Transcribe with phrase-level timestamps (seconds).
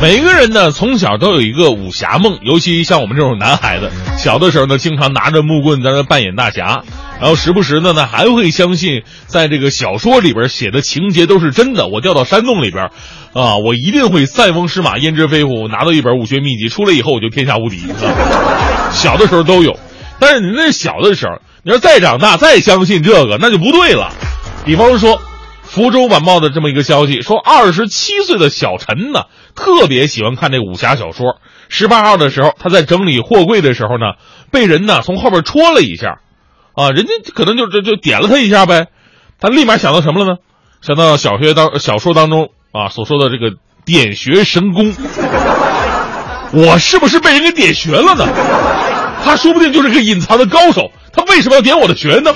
[0.00, 6.84] 每一个人呢，从小都有一个武侠梦，尤其像我们这种男孩子，小的时候呢，经常拿着木棍在那扮演大侠，
[7.20, 11.88] 然后时不时的呢，还会相信在这个小说里边写的情节都是真的。
[11.88, 12.90] 我掉到山洞里边，
[13.32, 17.82] 啊，我一定会塞翁失马焉知非福，拿到一本武学秘籍，出来以后我就天下无敌。
[18.92, 19.76] 小的时候都有，
[20.20, 21.32] 但是你那小的时候，
[21.64, 24.12] 你要再长大再相信这个，那就不对了。
[24.64, 25.20] 比方说。
[25.78, 31.38] 福州晚报的这么一个消息说，二十七岁的小陈呢，特别喜欢看这武侠小说。
[31.68, 34.14] 十八号的时候，他在整理货柜的时候呢，
[34.50, 36.18] 被人呢从后边戳了一下，
[36.74, 38.88] 啊，人家可能就就就点了他一下呗。
[39.38, 40.38] 他立马想到什么了呢？
[40.82, 44.92] 想到小学当小说当中啊所说的这个点穴神功。
[46.50, 48.26] 我是不是被人给点穴了呢？
[49.22, 50.90] 他说不定就是个隐藏的高手。
[51.12, 52.34] 他为什么要点我的穴呢？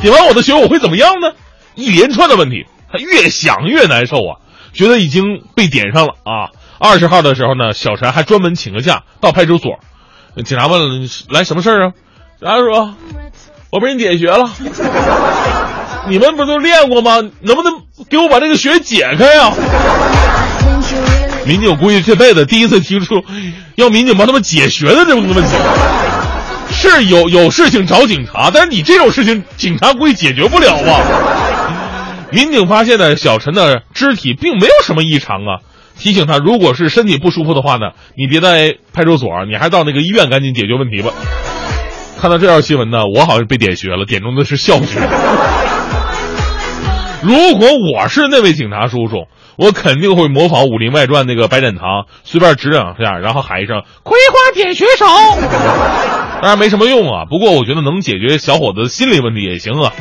[0.00, 1.32] 点完我的穴我会怎么样呢？
[1.74, 2.66] 一连串的问题。
[2.94, 4.38] 他越想越难受啊，
[4.72, 6.54] 觉得已经被点上了啊！
[6.78, 9.80] 二十号的时候呢，小陈还专门请个假到派出所，
[10.44, 11.92] 警察问了：“来什么事儿啊？”
[12.40, 12.94] 他说
[13.72, 14.48] ：“我被人点穴了。”
[16.06, 17.16] 你们不都练过吗？
[17.40, 19.52] 能不能给我把这个穴解开呀？
[21.44, 23.16] 民警估计这辈子第一次听出
[23.74, 25.50] 要民警帮他们解穴的这么个问题。
[26.70, 31.00] 是有有事情找警察，但是你这种事情，警察估计解决不了吧？
[32.32, 35.60] 民警发现呢，小陈的肢体并没有什么异常啊，
[35.98, 41.12] 提醒他，如果是身体不舒服的话呢，你别在派出所，你还到那个医院赶紧解决问题吧。
[42.20, 45.00] 看到这条新闻呢，我好像被点穴了，点中的是笑穴。
[47.22, 55.06] 如果我是那位警察叔叔，我肯定会模仿《武林外传》那个白展堂，随便指两下，然后喊一声“葵花点穴手”。
[56.42, 59.92] 当然没什么用啊，不过我觉得能解决小伙子心理问题也行啊。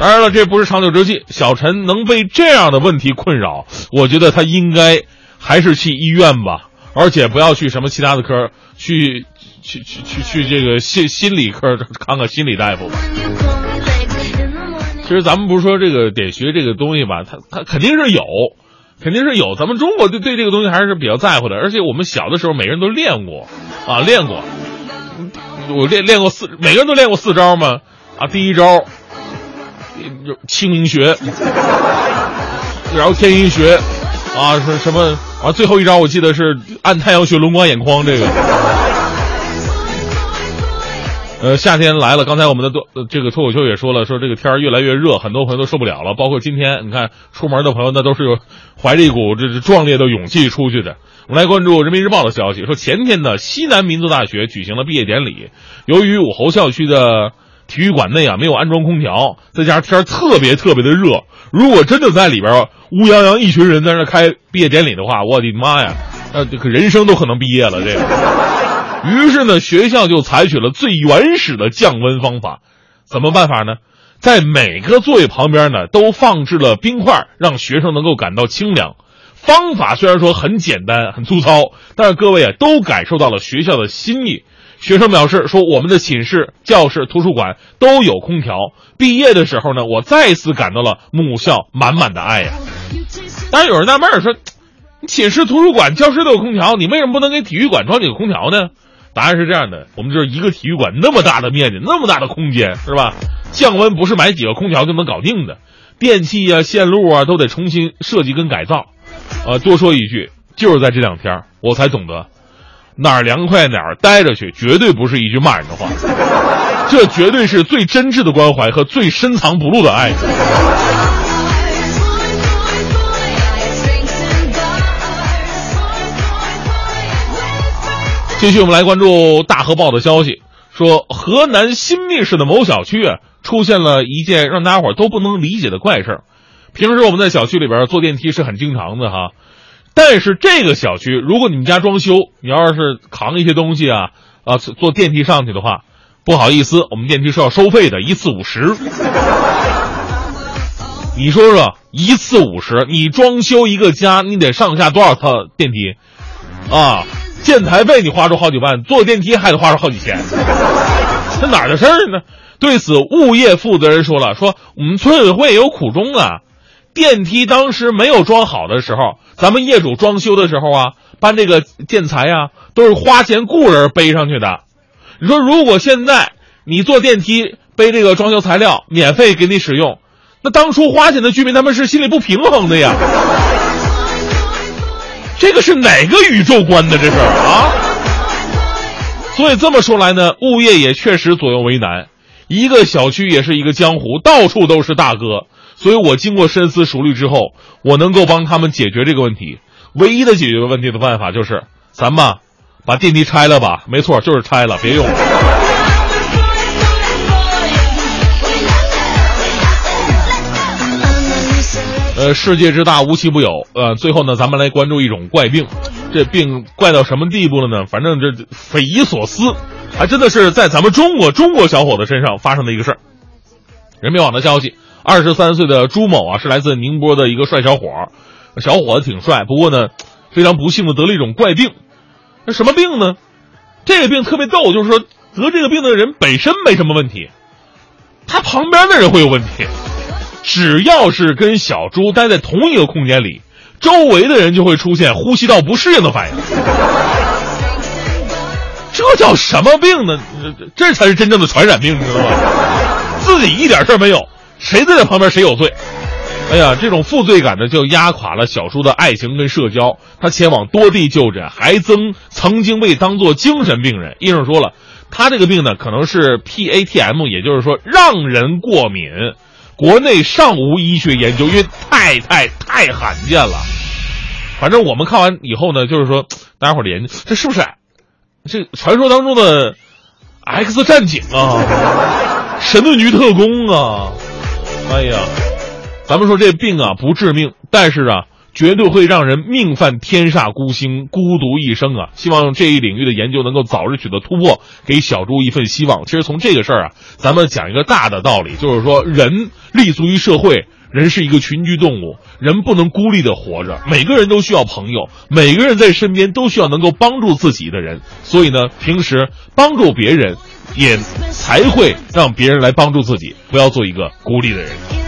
[0.00, 1.24] 当然了，这不是长久之计。
[1.28, 5.02] 小陈能被这样的问题困扰，我觉得他应该
[5.38, 9.26] 还是去医院吧，而且不要去什么其他的科，去
[9.60, 12.90] 去去去去这个心心理科看看心理大夫。
[15.02, 18.24] 其实咱们不是说这个点穴这个东西吧，它它肯定是有，
[19.02, 19.54] 肯定是有。
[19.54, 23.46] 咱们中国对对这个东西还是比较在乎的，而且我们小的时候每个人都练过
[23.86, 24.42] 啊，练过。
[25.76, 27.80] 我练练过四，每个人都练过四招吗？
[28.18, 28.86] 啊，第一招。
[30.26, 31.16] 就清明穴，
[32.96, 33.76] 然后天阴穴，
[34.36, 35.52] 啊，什什么啊？
[35.52, 38.26] 最后一招我记得是按太阳穴轮光眼眶这个。
[41.42, 46.14] 呃，夏天来了，刚才我们的脱这个脱口秀也说了，说这个天儿越来越热，很多朋友都受不了了。
[46.14, 48.36] 包括今天，你看出门的朋友那都是有
[48.80, 50.96] 怀着一股这这壮烈的勇气出去的。
[51.28, 55.48] 我们来关注人民日报的消息，说前天呢，西南民族大学举行了毕业典礼，
[55.86, 57.32] 由于武侯校区的。
[57.70, 65.94] 体育馆内啊没有安装空调，再加上天特别特别的热，如果真的在里边乌泱泱一群人在那开毕业典礼的话，我的妈呀，
[66.34, 67.80] 那这个人生都可能毕业了。
[67.80, 68.00] 这个，
[69.08, 72.60] 于是呢，学校就采取了最原始的降温方法，
[73.04, 73.76] 怎么办法呢？
[74.18, 78.96] 在每个座位旁边呢都放置了冰块，让学生能够感到清凉。
[79.32, 84.42] 方法虽然说很简单很粗糙，但是各位啊都感受到了学校的心意。
[84.80, 88.72] 学生表示说：“我们的寝室、教室、图书馆都有空调。
[88.96, 92.54] 毕业的时候呢，我再次感到了母校满满的爱呀。”
[93.52, 94.34] 当然，有人纳闷说
[95.00, 98.70] ：“你寝室、图书馆、教室都有空调，你为什么不能给体育馆装几个空调呢？”
[99.12, 103.14] 答案是这样的：我们就是一个体育馆那么大的面积，那么大的空间，是吧？
[103.52, 105.58] 降温不是买几个空调就能搞定的，
[105.98, 108.86] 电器啊、线路啊都得重新设计跟改造。
[109.46, 112.28] 呃，多说一句，就是在这两天，我才懂得。
[113.02, 115.88] 哪儿凉快哪儿待着去，绝对不是一句骂人的话，
[116.90, 120.12] 这绝对是最真挚的关怀和最深藏不露的爱。
[128.38, 136.24] 继续，我们来关注大河报的消息，说河南新密市的某小区啊，出现了一件让大家伙都不能理解的怪事儿。
[136.74, 139.30] 平时我们在小区里边坐电梯是很经常的哈。
[139.94, 144.10] 但是这个小区，如果你们家装修，你要是扛一些东西啊
[144.44, 145.84] 啊，坐电梯上去的话，
[146.24, 148.74] 不好意思，我们电梯是要收费的，一次五十。
[151.16, 155.96] 你说说，一次五十，你装修一个家，你得上下多少套电梯？
[156.70, 157.04] 啊，
[157.42, 160.18] 建材费你花出好几万，坐电梯还得花出好几千，
[161.40, 162.20] 这哪儿的事儿呢？
[162.58, 166.40] 对此，物业负责人说了，说我们村委会有苦衷啊。
[166.92, 174.60] 电梯当时没有装好的时候，咱们业主装修的时候啊，搬这个建材啊，都是花钱雇人背上去的。
[175.20, 176.32] 你说，如果现在
[176.64, 179.98] 你坐电梯背这个装修材料，免费给你使用，
[180.42, 182.94] 那当初花钱的居民他们是心里不平衡的呀。
[185.38, 187.72] 这个是哪个宇宙观的这是啊？
[189.36, 192.08] 所以这么说来呢，物业也确实左右为难。
[192.48, 195.46] 一个小区也是一个江湖，到处都是大哥。
[195.80, 199.60] 所以我经过深思熟虑之后，我能够帮他们解决这个问题。
[199.94, 202.34] 唯一的解决问题的办法就是，咱们
[202.84, 203.84] 把电梯拆了吧。
[203.88, 205.12] 没错，就是拆了，别用了。
[212.18, 213.66] 呃，世界之大，无奇不有。
[213.74, 215.66] 呃，最后呢，咱们来关注一种怪病。
[216.12, 217.86] 这病怪到什么地步了呢？
[217.86, 219.54] 反正这匪夷所思，
[219.96, 222.98] 还真的是在咱们中国中国小伙子身上发生的一个事儿。
[224.02, 224.74] 人民网的消息。
[225.02, 227.86] 二十三岁的朱某啊，是来自宁波的一个帅小伙，
[228.60, 229.88] 小伙子挺帅，不过呢，
[230.32, 231.70] 非常不幸的得了一种怪病。
[232.44, 233.14] 那什么病呢？
[233.84, 235.06] 这个病特别逗，就是说得
[235.50, 237.30] 这个病的人本身没什么问题，
[238.26, 239.66] 他旁边的人会有问题。
[240.42, 243.42] 只要是跟小朱待在同一个空间里，
[243.80, 246.36] 周围的人就会出现呼吸道不适应的反应。
[248.92, 250.18] 这叫什么病呢？
[250.76, 252.30] 这才是真正的传染病，你知道吗？
[253.20, 254.28] 自己一点事儿没有。
[254.60, 255.72] 谁在这旁边谁有罪？
[256.52, 259.98] 哎呀，这种负罪感呢，就压垮了小叔的爱情跟社交。
[260.20, 264.16] 他前往多地就诊，还曾曾经被当作精神病人。
[264.18, 264.72] 医生说了，
[265.10, 269.10] 他这个病呢，可能是 PATM，也就是说让人过敏。
[269.76, 273.56] 国内尚无医学研究，因为太太太罕见了。
[274.58, 276.26] 反正我们看完以后呢，就是说
[276.58, 277.64] 大家伙儿的研究，这是不是
[278.44, 279.76] 这传说当中的
[280.44, 281.64] X 战警啊？
[282.60, 284.12] 神盾局特工啊？
[284.90, 285.20] 哎呀，
[286.04, 292.10] 咱们说这病啊不致命，但是啊绝对会让人命犯天煞孤星，孤独一生啊！
[292.14, 296.04] 希望这一领域的研究能够早日取得突破，给小猪一份希望。
[296.06, 308.00] 其实从这个事儿啊，咱们讲一个大的道理，就是说人立足于社会，人是一个群居动物，人不能孤立的活着，每个人都需要朋友，每个人在身边都需要能够帮助自己的人。
[308.22, 310.36] 所以呢，平时帮助别人。
[310.76, 310.96] 也
[311.32, 314.99] 才会让别人来帮助自己，不要做一个孤立的人。